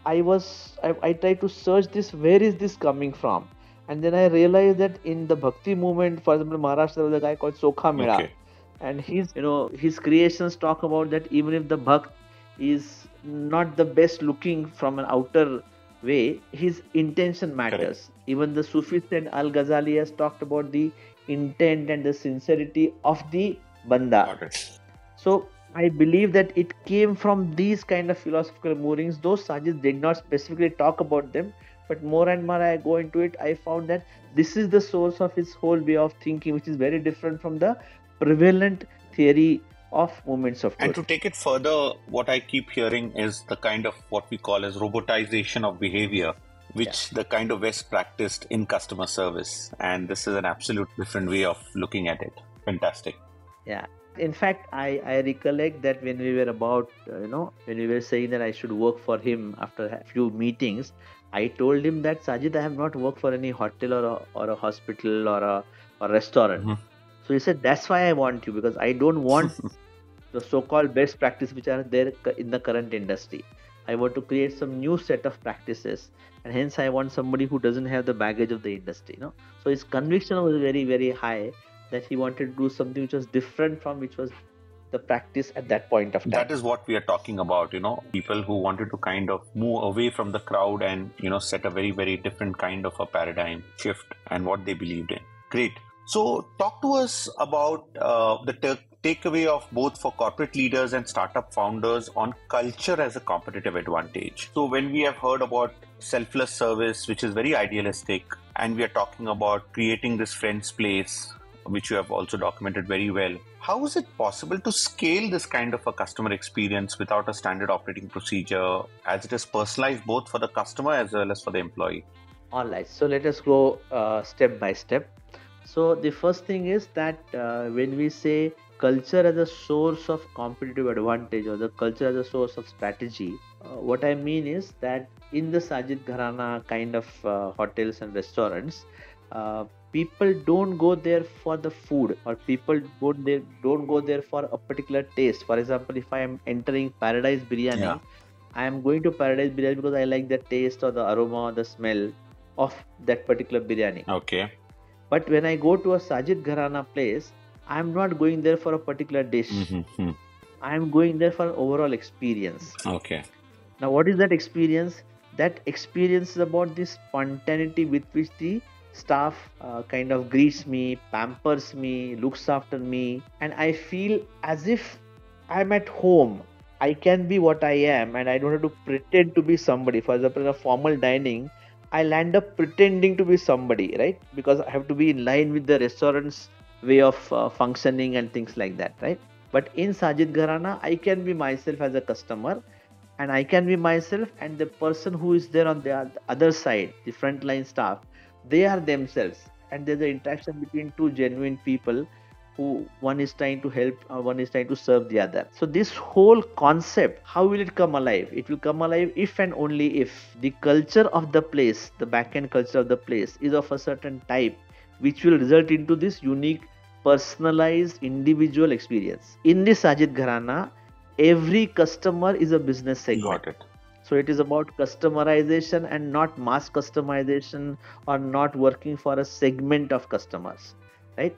I 0.06 0.22
was 0.22 0.46
I, 0.82 0.96
I 1.04 1.14
tried 1.14 1.42
to 1.42 1.50
search 1.50 1.88
this 1.96 2.14
where 2.14 2.42
is 2.42 2.56
this 2.56 2.76
coming 2.78 3.12
from 3.14 3.48
And 3.90 4.04
then 4.04 4.14
I 4.14 4.28
realized 4.28 4.78
that 4.78 5.00
in 5.04 5.28
the 5.28 5.36
Bhakti 5.36 5.74
movement, 5.74 6.24
for 6.24 6.36
example, 6.36 6.60
Maharashtra, 6.60 6.96
there 6.96 7.06
was 7.06 7.14
a 7.16 7.20
guy 7.20 7.36
called 7.36 7.56
Chokha 7.56 7.96
Mela. 7.96 8.16
Okay. 8.16 8.32
And 8.80 9.02
his, 9.02 9.32
you 9.36 9.42
know, 9.42 9.70
his 9.70 9.98
creations 10.00 10.56
talk 10.56 10.84
about 10.84 11.10
that 11.10 11.26
even 11.32 11.56
if 11.56 11.68
the 11.68 11.78
Bhakt 11.78 12.12
is 12.60 13.08
not 13.24 13.76
the 13.76 13.86
best 13.86 14.22
looking 14.22 14.66
from 14.66 15.00
an 15.00 15.06
outer 15.10 15.62
way, 16.02 16.40
his 16.52 16.82
intention 16.94 17.56
matters. 17.56 18.10
Even 18.28 18.54
the 18.54 18.64
Sufi 18.64 19.02
saint 19.10 19.28
Al 19.32 19.52
Ghazali 19.52 19.98
has 19.98 20.12
talked 20.12 20.42
about 20.42 20.72
the 20.72 20.92
intent 21.28 21.90
and 21.90 22.04
the 22.04 22.14
sincerity 22.14 22.94
of 23.04 23.24
the 23.32 23.60
Banda. 23.86 24.50
So 25.16 25.48
I 25.76 25.90
believe 25.90 26.34
that 26.34 26.52
it 26.58 26.74
came 26.86 27.16
from 27.16 27.54
these 27.56 27.84
kind 27.84 28.10
of 28.10 28.18
philosophical 28.18 28.76
moorings. 28.76 29.18
Those 29.20 29.46
Sajid 29.46 29.82
did 29.82 30.02
not 30.02 30.18
specifically 30.18 30.70
talk 30.70 31.00
about 31.00 31.32
them, 31.34 31.54
but 31.88 32.04
more 32.04 32.30
and 32.30 32.46
more 32.46 32.62
I 32.62 32.78
go 32.78 32.98
into 32.98 33.20
it, 33.20 33.36
I 33.42 33.54
found 33.54 33.88
that 33.90 34.06
this 34.36 34.56
is 34.58 34.70
the 34.70 34.82
source 34.82 35.22
of 35.22 35.34
his 35.34 35.54
whole 35.54 35.80
way 35.80 35.98
of 35.98 36.14
thinking, 36.22 36.54
which 36.54 36.68
is 36.68 36.76
very 36.76 37.00
different 37.00 37.42
from 37.42 37.58
the 37.60 37.78
prevalent 38.20 38.86
theory 39.14 39.62
of 39.91 40.12
movements 40.25 40.63
of 40.63 40.75
And 40.80 40.94
to 40.95 41.03
take 41.03 41.25
it 41.25 41.36
further, 41.36 41.94
what 42.07 42.30
I 42.30 42.39
keep 42.39 42.69
hearing 42.69 43.12
is 43.13 43.44
the 43.50 43.56
kind 43.56 43.86
of 43.86 43.95
what 44.09 44.30
we 44.30 44.38
call 44.38 44.65
as 44.65 44.75
robotization 44.77 45.63
of 45.63 45.80
behavior, 45.80 46.33
which 46.74 47.09
the 47.09 47.24
kind 47.24 47.51
of 47.51 47.62
West 47.62 47.89
practiced 47.89 48.45
in 48.50 48.65
customer 48.65 49.07
service. 49.07 49.71
And 49.80 50.07
this 50.07 50.27
is 50.27 50.36
an 50.36 50.45
absolute 50.45 50.89
different 50.97 51.30
way 51.30 51.45
of 51.45 51.57
looking 51.75 52.07
at 52.07 52.21
it. 52.21 52.33
Fantastic. 52.65 53.15
Yeah. 53.65 53.86
In 54.18 54.33
fact, 54.33 54.68
I, 54.74 55.01
I 55.06 55.21
recollect 55.21 55.81
that 55.83 56.03
when 56.03 56.18
we 56.19 56.33
were 56.36 56.50
about, 56.50 56.91
uh, 57.12 57.19
you 57.19 57.27
know, 57.27 57.53
when 57.65 57.77
we 57.77 57.88
were 57.88 58.01
saying 58.01 58.31
that 58.31 58.41
I 58.41 58.51
should 58.51 58.71
work 58.71 59.00
for 59.00 59.18
him 59.18 59.56
after 59.59 59.86
a 59.88 60.03
few 60.03 60.30
meetings, 60.31 60.91
I 61.31 61.47
told 61.47 61.86
him 61.86 62.01
that 62.01 62.24
Sajid, 62.24 62.56
I 62.56 62.62
have 62.62 62.75
not 62.77 62.95
worked 62.95 63.19
for 63.19 63.33
any 63.33 63.51
hotel 63.51 63.94
or 63.94 64.06
a, 64.06 64.21
or 64.33 64.50
a 64.50 64.56
hospital 64.56 65.30
or 65.30 65.44
a, 65.44 65.63
or 66.01 66.09
restaurant. 66.09 66.65
Mhm. 66.65 66.77
So 67.30 67.34
he 67.34 67.40
said, 67.40 67.62
that's 67.62 67.88
why 67.90 68.08
I 68.10 68.14
want 68.14 68.48
you 68.48 68.54
because 68.54 68.76
I 68.78 68.92
don't 68.92 69.24
want 69.24 69.54
the 70.31 70.42
so-called 70.42 70.96
best 70.96 71.20
practice 71.20 71.54
which 71.54 71.68
are 71.68 71.84
there 71.84 72.12
in 72.40 72.50
the 72.50 72.60
current 72.60 72.92
industry. 72.92 73.46
I 73.88 73.94
want 73.94 74.16
to 74.16 74.22
create 74.22 74.58
some 74.58 74.80
new 74.80 74.98
set 74.98 75.28
of 75.28 75.40
practices, 75.44 76.10
and 76.44 76.52
hence 76.52 76.80
I 76.80 76.90
want 76.90 77.12
somebody 77.12 77.46
who 77.46 77.60
doesn't 77.60 77.86
have 77.86 78.08
the 78.08 78.16
baggage 78.16 78.52
of 78.52 78.64
the 78.64 78.74
industry. 78.74 79.14
You 79.20 79.26
know, 79.26 79.34
so 79.64 79.70
his 79.70 79.84
conviction 79.84 80.42
was 80.42 80.58
very 80.60 80.84
very 80.86 81.12
high 81.12 81.52
that 81.92 82.04
he 82.04 82.16
wanted 82.16 82.58
to 82.58 82.64
do 82.64 82.68
something 82.68 83.04
which 83.04 83.14
was 83.14 83.28
different 83.28 83.80
from 83.80 84.00
which 84.00 84.18
was 84.18 84.32
the 84.90 84.98
practice 84.98 85.52
at 85.56 85.68
that 85.68 85.88
point 85.88 86.16
of 86.16 86.24
time. 86.24 86.32
That 86.32 86.50
is 86.50 86.64
what 86.64 86.88
we 86.88 86.96
are 86.96 87.06
talking 87.12 87.38
about, 87.38 87.74
you 87.74 87.80
know, 87.80 88.02
people 88.12 88.42
who 88.42 88.56
wanted 88.56 88.90
to 88.90 88.98
kind 88.98 89.30
of 89.30 89.44
move 89.54 89.84
away 89.84 90.10
from 90.10 90.32
the 90.32 90.40
crowd 90.40 90.82
and, 90.82 91.12
you 91.20 91.30
know, 91.30 91.38
set 91.38 91.64
a 91.66 91.70
very, 91.70 91.92
very 91.92 92.18
different 92.18 92.58
kind 92.58 92.88
of 92.88 93.00
a 93.00 93.06
paradigm 93.06 93.64
shift 93.78 94.16
and 94.32 94.48
what 94.48 94.66
they 94.66 94.74
believed 94.74 95.12
in. 95.12 95.20
Great. 95.52 95.74
So, 96.10 96.48
talk 96.58 96.82
to 96.82 96.94
us 96.94 97.30
about 97.38 97.88
uh, 97.96 98.44
the 98.44 98.80
takeaway 99.04 99.46
of 99.46 99.68
both 99.72 100.02
for 100.02 100.12
corporate 100.12 100.56
leaders 100.56 100.94
and 100.94 101.08
startup 101.08 101.54
founders 101.54 102.10
on 102.16 102.34
culture 102.48 103.00
as 103.00 103.16
a 103.16 103.20
competitive 103.20 103.76
advantage. 103.76 104.50
So, 104.56 104.66
when 104.66 104.92
we 104.92 105.02
have 105.02 105.18
heard 105.18 105.44
about 105.44 105.76
selfless 106.00 106.50
service, 106.50 107.08
which 107.08 107.24
is 107.24 107.36
very 107.36 107.56
idealistic, 107.56 108.24
and 108.56 108.76
we 108.76 108.82
are 108.82 108.88
talking 108.88 109.28
about 109.28 109.72
creating 109.72 110.18
this 110.18 110.34
friend's 110.34 110.72
place, 110.72 111.32
which 111.66 111.92
you 111.92 111.98
have 111.98 112.10
also 112.10 112.38
documented 112.38 112.88
very 112.88 113.12
well. 113.12 113.38
How 113.60 113.86
is 113.86 113.96
it 113.96 114.08
possible 114.18 114.58
to 114.58 114.72
scale 114.72 115.30
this 115.30 115.46
kind 115.46 115.76
of 115.76 115.86
a 115.86 115.94
customer 115.94 116.32
experience 116.32 116.98
without 116.98 117.30
a 117.30 117.36
standard 117.36 117.70
operating 117.70 118.10
procedure 118.10 118.82
as 119.06 119.26
it 119.26 119.34
is 119.34 119.46
personalized 119.46 120.04
both 120.06 120.28
for 120.28 120.40
the 120.40 120.48
customer 120.48 120.94
as 120.94 121.12
well 121.12 121.32
as 121.32 121.44
for 121.44 121.52
the 121.52 121.60
employee? 121.60 122.04
All 122.52 122.66
right, 122.66 122.88
so 122.88 123.06
let 123.06 123.28
us 123.28 123.42
go 123.42 123.78
uh, 123.92 124.24
step 124.24 124.60
by 124.60 124.74
step. 124.74 125.08
So, 125.66 125.96
the 125.96 126.10
first 126.12 126.46
thing 126.46 126.68
is 126.68 126.88
that 126.96 127.20
uh, 127.34 127.66
when 127.70 127.96
we 127.96 128.10
say 128.10 128.54
culture 128.80 129.20
as 129.20 129.38
a 129.38 129.46
source 129.46 130.10
of 130.10 130.26
competitive 130.34 130.88
advantage 130.88 131.46
or 131.48 131.58
the 131.58 131.70
culture 131.70 132.08
as 132.08 132.16
a 132.16 132.24
source 132.24 132.58
of 132.58 132.68
strategy, 132.68 133.34
uh, 133.64 133.76
what 133.90 134.04
I 134.04 134.16
mean 134.16 134.48
is 134.48 134.74
that 134.82 135.10
in 135.32 135.52
the 135.52 135.60
Sajid 135.60 136.00
Gharana 136.06 136.66
kind 136.68 136.96
of 136.96 137.26
uh, 137.26 137.52
hotels 137.52 138.02
and 138.02 138.16
restaurants, 138.16 138.86
uh, 139.32 139.66
people 139.92 140.34
don't 140.46 140.78
go 140.78 140.96
there 140.96 141.24
for 141.24 141.58
the 141.58 141.70
food 141.70 142.18
or 142.26 142.36
people 142.36 142.82
don't, 143.02 143.24
there, 143.26 143.42
don't 143.62 143.86
go 143.86 144.00
there 144.02 144.22
for 144.22 144.46
a 144.52 144.58
particular 144.58 145.04
taste. 145.04 145.46
For 145.46 145.60
example, 145.60 145.98
if 145.98 146.12
I 146.12 146.20
am 146.20 146.40
entering 146.48 146.92
Paradise 147.00 147.42
Biryani, 147.42 147.80
Yeah. 147.80 148.00
I 148.56 148.66
am 148.66 148.82
going 148.82 149.04
to 149.04 149.12
Paradise 149.12 149.52
Biryani 149.52 149.76
because 149.76 149.94
I 149.94 150.06
like 150.06 150.28
the 150.30 150.40
taste 150.40 150.84
or 150.84 150.92
the 150.92 151.08
aroma 151.12 151.44
or 151.44 151.52
the 151.52 151.64
smell 151.66 152.12
of 152.58 152.74
that 153.06 153.26
particular 153.28 153.62
biryani. 153.62 154.08
Okay. 154.08 154.52
But 155.10 155.30
when 155.30 155.46
I 155.46 155.56
go 155.56 155.76
to 155.76 155.94
a 155.96 156.00
Sajid 156.00 156.44
Gharana 156.44 156.86
place, 156.94 157.32
I 157.68 157.80
am 157.80 157.94
not 157.94 158.18
going 158.20 158.42
there 158.42 158.58
for 158.58 158.74
a 158.74 158.80
particular 158.80 159.24
dish. 159.24 159.50
Mm-hmm. 159.50 160.12
I 160.62 160.76
am 160.76 160.90
going 160.92 161.18
there 161.18 161.32
for 161.32 161.48
an 161.50 161.56
overall 161.56 161.94
experience. 161.94 162.74
Okay. 162.86 163.24
Now, 163.80 163.92
what 163.92 164.08
is 164.08 164.18
that 164.18 164.32
experience? 164.32 165.04
That 165.38 165.62
experience 165.68 166.32
is 166.32 166.38
about 166.38 166.76
the 166.76 166.86
spontaneity 166.86 167.86
with 167.86 168.04
which 168.12 168.30
the 168.40 168.62
staff 168.92 169.36
uh, 169.62 169.84
kind 169.84 170.12
of 170.12 170.30
greets 170.30 170.66
me, 170.68 171.00
pampers 171.12 171.74
me, 171.74 172.16
looks 172.18 172.50
after 172.50 172.78
me, 172.78 173.22
and 173.40 173.54
I 173.54 173.72
feel 173.72 174.20
as 174.44 174.68
if 174.68 175.00
I'm 175.50 175.72
at 175.72 175.88
home. 175.88 176.42
I 176.82 176.94
can 176.94 177.28
be 177.28 177.40
what 177.40 177.64
I 177.64 177.74
am, 177.74 178.16
and 178.16 178.30
I 178.30 178.38
don't 178.38 178.52
have 178.52 178.62
to 178.62 178.70
pretend 178.86 179.36
to 179.36 179.42
be 179.42 179.58
somebody. 179.58 180.02
For 180.02 180.16
example, 180.16 180.42
in 180.44 180.48
a 180.48 180.54
formal 180.54 180.96
dining, 180.98 181.50
I 181.91 182.03
land 182.03 182.36
up 182.36 182.56
pretending 182.57 183.18
to 183.18 183.25
be 183.25 183.38
somebody, 183.38 183.95
right? 183.97 184.19
Because 184.36 184.59
I 184.62 184.69
have 184.69 184.88
to 184.88 184.95
be 184.95 185.09
in 185.09 185.25
line 185.25 185.53
with 185.53 185.68
the 185.68 185.80
restaurant's 185.80 186.50
way 186.83 187.01
of 187.01 187.33
uh, 187.33 187.50
functioning 187.50 188.15
and 188.15 188.31
things 188.31 188.57
like 188.57 188.77
that, 188.77 188.94
right? 189.01 189.19
But 189.51 189.69
in 189.75 189.91
Sajid 189.91 190.33
Gharana, 190.33 190.80
I 190.83 190.95
can 190.95 191.24
be 191.25 191.33
myself 191.33 191.81
as 191.81 191.95
a 191.95 192.01
customer 192.01 192.62
and 193.18 193.31
I 193.31 193.44
can 193.44 193.65
be 193.65 193.75
myself, 193.75 194.30
and 194.39 194.57
the 194.57 194.65
person 194.65 195.13
who 195.13 195.33
is 195.33 195.50
there 195.50 195.68
on 195.68 195.81
the 195.81 196.09
other 196.30 196.51
side, 196.53 196.94
the 197.03 197.12
frontline 197.12 197.65
staff, 197.65 198.00
they 198.47 198.65
are 198.65 198.80
themselves, 198.80 199.39
and 199.71 199.86
there's 199.86 200.00
an 200.00 200.07
interaction 200.07 200.59
between 200.59 200.94
two 200.95 201.12
genuine 201.12 201.57
people 201.65 202.07
who 202.60 202.86
one 203.00 203.22
is 203.24 203.34
trying 203.34 203.62
to 203.62 203.70
help, 203.70 204.00
uh, 204.14 204.22
one 204.22 204.40
is 204.44 204.50
trying 204.50 204.68
to 204.68 204.76
serve 204.76 205.08
the 205.10 205.20
other. 205.26 205.48
So, 205.60 205.66
this 205.66 205.92
whole 205.96 206.42
concept, 206.62 207.22
how 207.24 207.46
will 207.46 207.62
it 207.62 207.74
come 207.75 207.96
alive? 207.96 208.30
It 208.34 208.50
will 208.50 208.58
come 208.58 208.82
alive 208.82 209.13
if 209.16 209.39
and 209.39 209.54
only 209.54 209.88
if 210.01 210.36
the 210.42 210.51
culture 210.60 211.06
of 211.20 211.32
the 211.32 211.42
place, 211.42 211.92
the 212.00 212.06
back 212.06 212.36
end 212.36 212.51
culture 212.51 212.80
of 212.80 212.89
the 212.89 212.98
place, 212.98 213.38
is 213.39 213.54
of 213.54 213.72
a 213.72 213.80
certain 213.80 214.22
type, 214.28 214.58
which 215.00 215.24
will 215.24 215.38
result 215.38 215.72
into 215.72 215.96
this 215.96 216.22
unique, 216.22 216.68
personalized, 217.06 218.04
individual 218.04 218.74
experience. 218.74 219.38
In 219.46 219.63
this 219.63 219.84
Sajid 219.84 220.13
Gharana, 220.13 220.70
every 221.18 221.66
customer 221.68 222.36
is 222.36 222.51
a 222.51 222.60
business 222.60 223.00
segment. 223.00 223.46
Got 223.46 223.48
it. 223.48 223.63
So 224.04 224.16
it 224.16 224.30
is 224.30 224.39
about 224.39 224.75
customerization 224.78 225.88
and 225.89 226.12
not 226.12 226.38
mass 226.38 226.70
customization 226.70 227.78
or 228.08 228.18
not 228.18 228.56
working 228.56 228.98
for 228.98 229.20
a 229.20 229.24
segment 229.24 229.94
of 229.94 230.10
customers, 230.10 230.74
right? 231.18 231.38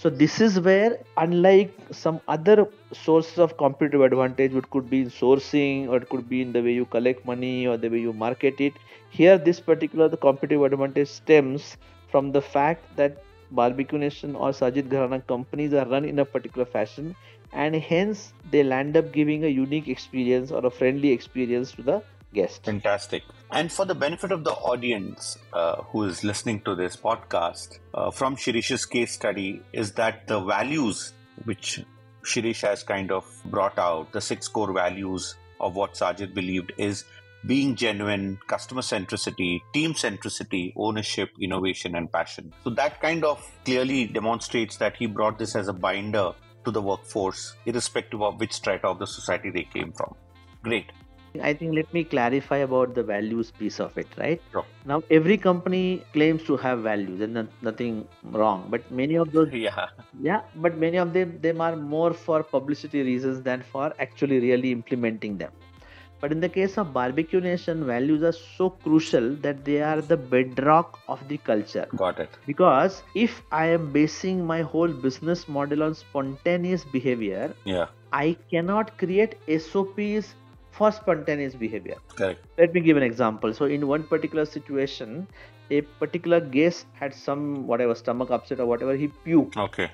So 0.00 0.08
this 0.08 0.40
is 0.40 0.58
where, 0.60 0.98
unlike 1.18 1.74
some 1.90 2.20
other 2.26 2.68
sources 2.92 3.38
of 3.38 3.56
competitive 3.58 4.00
advantage, 4.00 4.52
which 4.52 4.70
could 4.70 4.88
be 4.88 5.00
in 5.02 5.10
sourcing 5.10 5.88
or 5.88 5.96
it 5.96 6.08
could 6.08 6.28
be 6.28 6.40
in 6.40 6.52
the 6.52 6.62
way 6.62 6.72
you 6.72 6.84
collect 6.86 7.26
money 7.26 7.66
or 7.66 7.76
the 7.76 7.88
way 7.90 7.98
you 7.98 8.12
market 8.12 8.60
it, 8.60 8.74
here 9.10 9.36
this 9.36 9.60
particular 9.60 10.08
the 10.08 10.16
competitive 10.16 10.62
advantage 10.62 11.08
stems 11.08 11.76
from 12.10 12.32
the 12.32 12.40
fact 12.40 12.84
that 12.96 13.22
Barbeque 13.50 13.92
Nation 13.98 14.36
or 14.36 14.50
Sajid 14.50 14.88
Gharana 14.88 15.26
companies 15.26 15.74
are 15.74 15.86
run 15.86 16.04
in 16.04 16.18
a 16.20 16.24
particular 16.24 16.64
fashion 16.64 17.14
and 17.52 17.74
hence 17.74 18.32
they'll 18.50 18.72
end 18.72 18.96
up 18.96 19.12
giving 19.12 19.44
a 19.44 19.48
unique 19.48 19.88
experience 19.88 20.52
or 20.52 20.64
a 20.64 20.70
friendly 20.70 21.10
experience 21.10 21.72
to 21.72 21.82
the 21.82 22.02
guest. 22.32 22.64
Fantastic. 22.64 23.22
And 23.50 23.72
for 23.72 23.84
the 23.84 23.94
benefit 23.94 24.32
of 24.32 24.44
the 24.44 24.52
audience 24.52 25.38
uh, 25.52 25.82
who 25.82 26.04
is 26.04 26.24
listening 26.24 26.60
to 26.62 26.74
this 26.74 26.96
podcast, 26.96 27.78
uh, 27.94 28.10
from 28.10 28.36
Shirish's 28.36 28.84
case 28.84 29.12
study, 29.12 29.62
is 29.72 29.92
that 29.92 30.26
the 30.26 30.40
values 30.40 31.12
which 31.44 31.82
Shirish 32.24 32.62
has 32.62 32.82
kind 32.82 33.10
of 33.10 33.24
brought 33.46 33.78
out, 33.78 34.12
the 34.12 34.20
six 34.20 34.48
core 34.48 34.72
values 34.72 35.36
of 35.60 35.76
what 35.76 35.94
Sajid 35.94 36.34
believed 36.34 36.72
is 36.76 37.04
being 37.46 37.76
genuine, 37.76 38.38
customer 38.48 38.82
centricity, 38.82 39.60
team 39.72 39.94
centricity, 39.94 40.72
ownership, 40.76 41.30
innovation, 41.40 41.94
and 41.94 42.10
passion. 42.12 42.52
So 42.64 42.70
that 42.70 43.00
kind 43.00 43.24
of 43.24 43.42
clearly 43.64 44.06
demonstrates 44.06 44.76
that 44.78 44.96
he 44.96 45.06
brought 45.06 45.38
this 45.38 45.54
as 45.54 45.68
a 45.68 45.72
binder 45.72 46.32
to 46.64 46.70
the 46.70 46.82
workforce, 46.82 47.54
irrespective 47.64 48.20
of 48.22 48.40
which 48.40 48.52
strata 48.52 48.88
of 48.88 48.98
the 48.98 49.06
society 49.06 49.50
they 49.50 49.62
came 49.62 49.92
from. 49.92 50.14
Great. 50.62 50.90
I 51.42 51.52
think 51.54 51.74
let 51.74 51.92
me 51.92 52.04
clarify 52.04 52.58
about 52.58 52.94
the 52.94 53.02
values 53.02 53.50
piece 53.50 53.78
of 53.80 53.96
it, 53.98 54.06
right? 54.16 54.40
Sure. 54.52 54.64
Now, 54.86 55.02
every 55.10 55.36
company 55.36 56.02
claims 56.12 56.42
to 56.44 56.56
have 56.56 56.80
values, 56.80 57.20
and 57.20 57.48
nothing 57.62 58.06
wrong. 58.24 58.66
But 58.70 58.90
many 58.90 59.14
of 59.16 59.32
those, 59.32 59.52
Yeah. 59.52 59.88
yeah, 60.20 60.42
but 60.56 60.76
many 60.76 60.96
of 60.98 61.12
them 61.12 61.38
them 61.40 61.60
are 61.60 61.76
more 61.76 62.12
for 62.12 62.42
publicity 62.42 63.02
reasons 63.02 63.42
than 63.42 63.62
for 63.62 63.92
actually 63.98 64.40
really 64.40 64.72
implementing 64.72 65.38
them. 65.38 65.52
But 66.20 66.32
in 66.32 66.40
the 66.40 66.48
case 66.48 66.76
of 66.78 66.92
Barbeque 66.92 67.40
Nation, 67.40 67.84
values 67.86 68.22
are 68.24 68.32
so 68.32 68.70
crucial 68.70 69.36
that 69.36 69.64
they 69.64 69.80
are 69.82 70.00
the 70.00 70.16
bedrock 70.16 70.98
of 71.08 71.20
the 71.28 71.36
culture. 71.38 71.86
Got 71.94 72.18
it. 72.18 72.30
Because 72.46 73.02
if 73.14 73.42
I 73.52 73.66
am 73.66 73.92
basing 73.92 74.44
my 74.44 74.62
whole 74.62 74.88
business 74.88 75.46
model 75.48 75.84
on 75.84 75.94
spontaneous 75.94 76.84
behavior, 76.84 77.54
Yeah. 77.64 77.86
I 78.12 78.36
cannot 78.50 78.96
create 78.98 79.36
SOPs 79.46 80.34
for 80.78 80.90
spontaneous 80.92 81.54
behavior. 81.54 81.96
Correct. 82.16 82.44
Let 82.56 82.72
me 82.72 82.80
give 82.80 82.96
an 82.96 83.02
example. 83.02 83.52
So, 83.52 83.66
in 83.76 83.86
one 83.86 84.04
particular 84.04 84.44
situation, 84.44 85.26
a 85.70 85.80
particular 86.02 86.40
guest 86.40 86.86
had 86.92 87.14
some 87.14 87.66
whatever 87.66 87.94
stomach 87.94 88.30
upset 88.30 88.60
or 88.60 88.66
whatever, 88.66 88.94
he 88.94 89.08
puked. 89.26 89.56
Okay. 89.56 89.90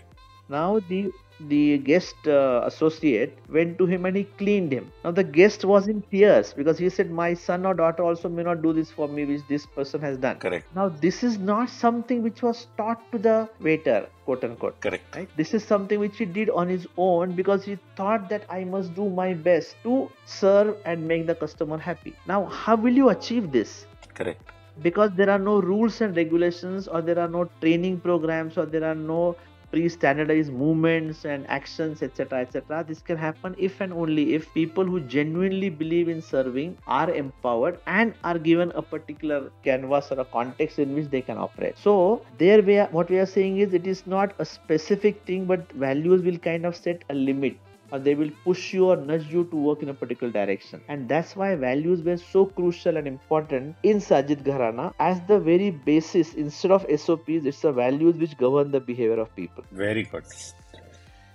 Now, 0.48 0.80
the 0.88 1.10
the 1.40 1.78
guest 1.78 2.14
uh, 2.26 2.62
associate 2.64 3.38
went 3.48 3.76
to 3.78 3.86
him 3.86 4.06
and 4.06 4.16
he 4.16 4.24
cleaned 4.38 4.72
him. 4.72 4.90
Now, 5.04 5.10
the 5.10 5.24
guest 5.24 5.64
was 5.64 5.88
in 5.88 6.02
tears 6.10 6.52
because 6.52 6.78
he 6.78 6.88
said, 6.88 7.10
My 7.10 7.34
son 7.34 7.66
or 7.66 7.74
daughter 7.74 8.02
also 8.02 8.28
may 8.28 8.42
not 8.42 8.62
do 8.62 8.72
this 8.72 8.90
for 8.90 9.08
me, 9.08 9.24
which 9.24 9.42
this 9.48 9.66
person 9.66 10.00
has 10.00 10.16
done. 10.18 10.38
Correct. 10.38 10.66
Now, 10.74 10.88
this 10.88 11.22
is 11.22 11.38
not 11.38 11.68
something 11.68 12.22
which 12.22 12.42
was 12.42 12.66
taught 12.76 13.00
to 13.12 13.18
the 13.18 13.48
waiter, 13.60 14.06
quote 14.24 14.44
unquote. 14.44 14.80
Correct. 14.80 15.14
Right? 15.14 15.28
This 15.36 15.54
is 15.54 15.64
something 15.64 15.98
which 15.98 16.18
he 16.18 16.24
did 16.24 16.50
on 16.50 16.68
his 16.68 16.86
own 16.96 17.32
because 17.32 17.64
he 17.64 17.78
thought 17.96 18.28
that 18.28 18.44
I 18.48 18.64
must 18.64 18.94
do 18.94 19.08
my 19.08 19.34
best 19.34 19.76
to 19.82 20.10
serve 20.24 20.76
and 20.84 21.06
make 21.06 21.26
the 21.26 21.34
customer 21.34 21.78
happy. 21.78 22.14
Now, 22.26 22.44
how 22.46 22.76
will 22.76 22.94
you 22.94 23.08
achieve 23.08 23.50
this? 23.50 23.86
Correct. 24.14 24.40
Because 24.82 25.12
there 25.14 25.30
are 25.30 25.38
no 25.38 25.60
rules 25.60 26.00
and 26.00 26.16
regulations, 26.16 26.88
or 26.88 27.00
there 27.00 27.18
are 27.18 27.28
no 27.28 27.48
training 27.60 28.00
programs, 28.00 28.58
or 28.58 28.66
there 28.66 28.82
are 28.82 28.94
no 28.94 29.36
pre-standardized 29.75 30.52
movements 30.52 31.25
and 31.25 31.47
actions 31.57 32.02
etc 32.07 32.40
etc 32.47 32.85
this 32.88 33.00
can 33.09 33.16
happen 33.16 33.57
if 33.69 33.81
and 33.81 33.93
only 34.02 34.26
if 34.35 34.47
people 34.54 34.85
who 34.85 35.00
genuinely 35.14 35.71
believe 35.81 36.09
in 36.09 36.23
serving 36.23 36.76
are 36.87 37.11
empowered 37.23 37.81
and 37.87 38.14
are 38.23 38.38
given 38.38 38.71
a 38.76 38.83
particular 38.83 39.40
canvas 39.64 40.12
or 40.12 40.21
a 40.21 40.25
context 40.37 40.78
in 40.78 40.95
which 40.95 41.11
they 41.11 41.21
can 41.21 41.38
operate. 41.38 41.76
So 41.76 42.23
there 42.38 42.62
we 42.62 42.78
are 42.78 42.88
what 42.99 43.11
we 43.11 43.19
are 43.19 43.31
saying 43.35 43.59
is 43.59 43.75
it 43.75 43.87
is 43.87 44.07
not 44.07 44.35
a 44.38 44.45
specific 44.45 45.23
thing 45.26 45.45
but 45.45 45.73
values 45.73 46.23
will 46.23 46.38
kind 46.38 46.64
of 46.64 46.76
set 46.76 47.02
a 47.11 47.14
limit 47.14 47.57
or 47.92 47.98
they 47.98 48.14
will 48.14 48.30
push 48.44 48.72
you 48.72 48.86
or 48.90 48.96
nudge 48.96 49.26
you 49.26 49.44
to 49.44 49.56
work 49.56 49.82
in 49.82 49.88
a 49.88 49.94
particular 49.94 50.32
direction. 50.32 50.80
And 50.88 51.08
that's 51.08 51.36
why 51.36 51.54
values 51.54 52.02
were 52.02 52.16
so 52.16 52.46
crucial 52.46 52.96
and 52.96 53.06
important 53.06 53.76
in 53.82 53.98
Sajid 53.98 54.42
Gharana 54.42 54.92
as 54.98 55.20
the 55.28 55.38
very 55.38 55.70
basis. 55.70 56.34
Instead 56.34 56.70
of 56.70 56.86
SOPs, 56.96 57.44
it's 57.44 57.60
the 57.60 57.72
values 57.72 58.16
which 58.16 58.36
govern 58.36 58.70
the 58.70 58.80
behavior 58.80 59.20
of 59.20 59.34
people. 59.36 59.64
Very 59.72 60.04
good. 60.04 60.24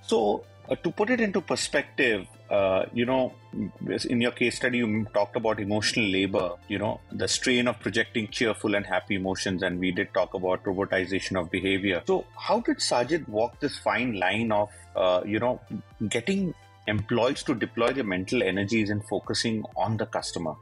So, 0.01 0.43
uh, 0.69 0.75
to 0.75 0.91
put 0.91 1.09
it 1.09 1.19
into 1.19 1.41
perspective, 1.41 2.27
uh, 2.49 2.85
you 2.93 3.05
know, 3.05 3.33
in 4.09 4.21
your 4.21 4.31
case 4.31 4.55
study, 4.55 4.79
you 4.79 5.05
talked 5.13 5.35
about 5.35 5.59
emotional 5.59 6.05
labor, 6.05 6.51
you 6.67 6.77
know, 6.77 6.99
the 7.11 7.27
strain 7.27 7.67
of 7.67 7.79
projecting 7.79 8.27
cheerful 8.27 8.75
and 8.75 8.85
happy 8.85 9.15
emotions, 9.15 9.63
and 9.63 9.79
we 9.79 9.91
did 9.91 10.13
talk 10.13 10.33
about 10.33 10.63
robotization 10.63 11.39
of 11.39 11.49
behavior. 11.49 12.01
So, 12.05 12.25
how 12.35 12.59
did 12.59 12.77
Sajid 12.77 13.27
walk 13.27 13.59
this 13.59 13.77
fine 13.77 14.19
line 14.19 14.51
of, 14.51 14.69
uh, 14.99 15.21
you 15.25 15.39
know, 15.39 15.59
getting 16.09 16.53
employees 16.87 17.43
to 17.43 17.55
deploy 17.55 17.91
their 17.93 18.03
mental 18.03 18.43
energies 18.43 18.89
and 18.89 19.03
focusing 19.05 19.63
on 19.75 19.97
the 19.97 20.05
customer? 20.05 20.55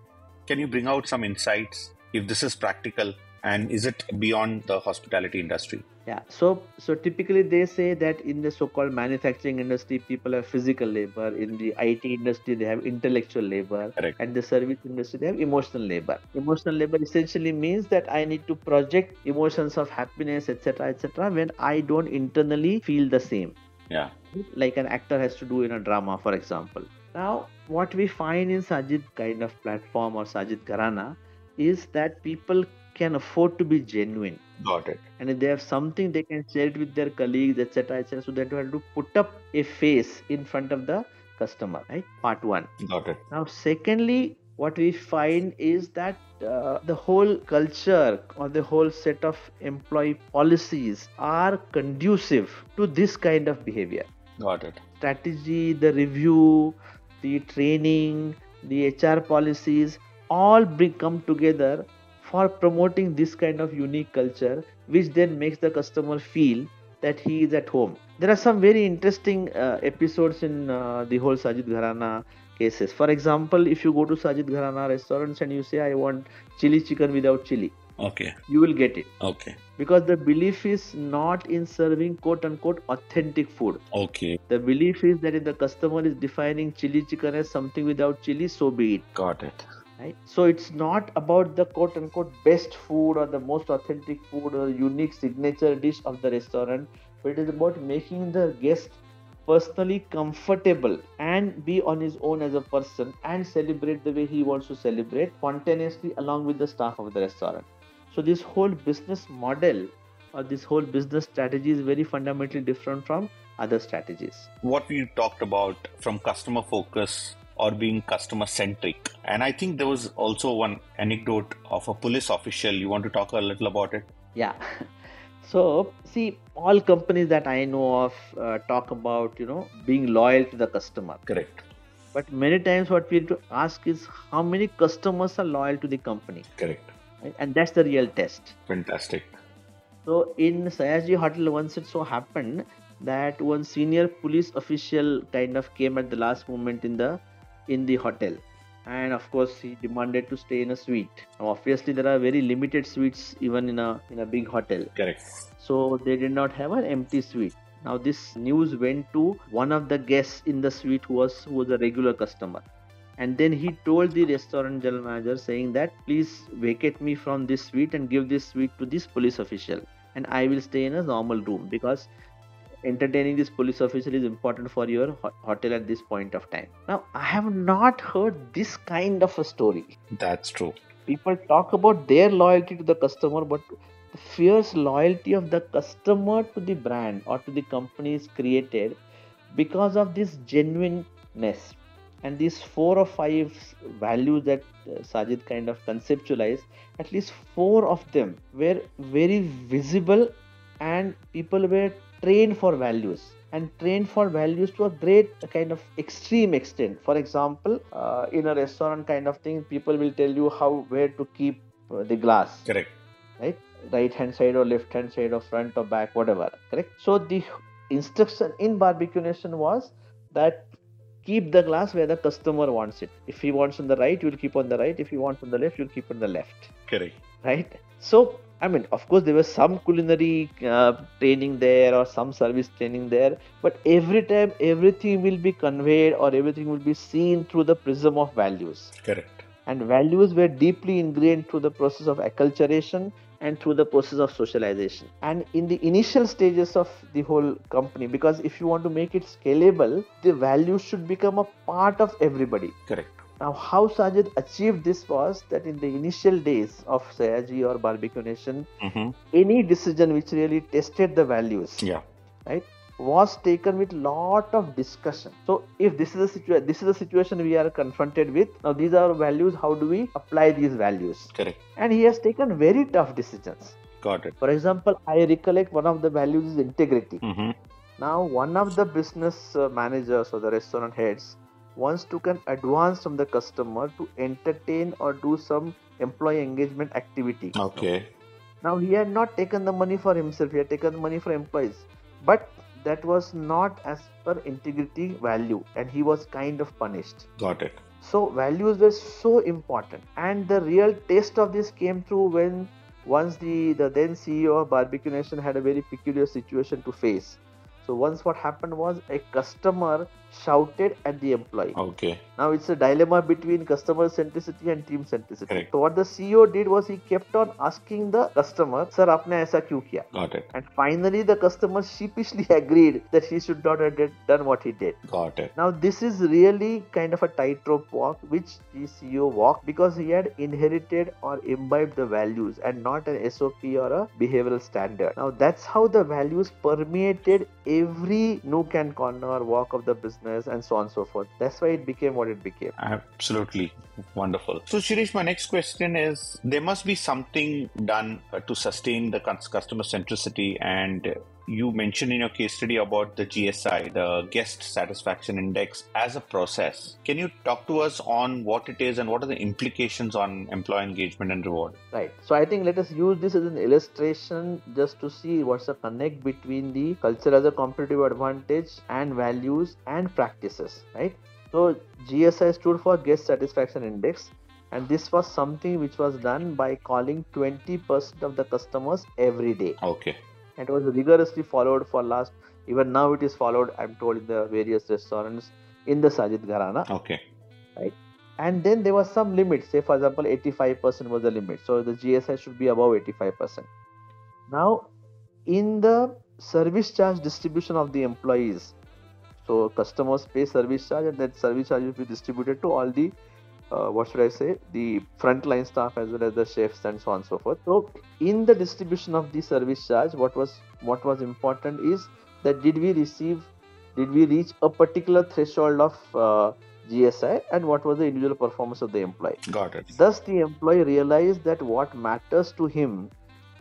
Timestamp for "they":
7.42-7.66, 12.56-12.64, 15.20-15.28, 35.40-35.48, 36.12-36.24, 38.32-38.46, 156.06-156.16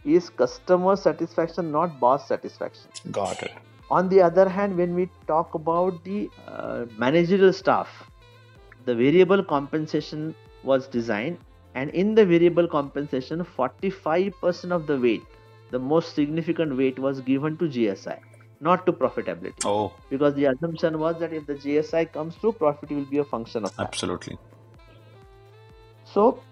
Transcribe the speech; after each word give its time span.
is 0.04 0.30
customer 0.30 0.96
satisfaction, 0.96 1.72
not 1.72 1.98
boss 1.98 2.28
satisfaction. 2.28 2.88
Got 3.10 3.42
it. 3.42 3.52
On 3.90 4.08
the 4.08 4.20
other 4.20 4.48
hand, 4.48 4.76
when 4.76 4.94
we 4.94 5.08
talk 5.26 5.54
about 5.54 6.02
the 6.04 6.30
uh, 6.46 6.86
managerial 6.96 7.52
staff, 7.52 7.88
the 8.86 8.94
variable 8.94 9.42
compensation 9.44 10.34
was 10.62 10.86
designed, 10.86 11.38
and 11.74 11.90
in 11.90 12.14
the 12.14 12.24
variable 12.24 12.66
compensation, 12.66 13.44
45% 13.44 14.72
of 14.72 14.86
the 14.86 14.98
weight, 14.98 15.24
the 15.70 15.78
most 15.78 16.14
significant 16.14 16.76
weight, 16.76 16.98
was 16.98 17.20
given 17.20 17.56
to 17.58 17.66
GSI, 17.66 18.18
not 18.60 18.86
to 18.86 18.92
profitability 18.92 19.64
Oh, 19.64 19.92
because 20.08 20.34
the 20.34 20.46
assumption 20.46 20.98
was 20.98 21.18
that 21.20 21.32
if 21.32 21.46
the 21.46 21.54
GSI 21.54 22.12
comes 22.12 22.36
through, 22.36 22.52
profit 22.52 22.90
will 22.90 23.04
be 23.04 23.18
a 23.18 23.24
function 23.24 23.64
of 23.64 23.76
that. 23.76 23.86
absolutely. 23.88 24.38
So, 26.04 26.42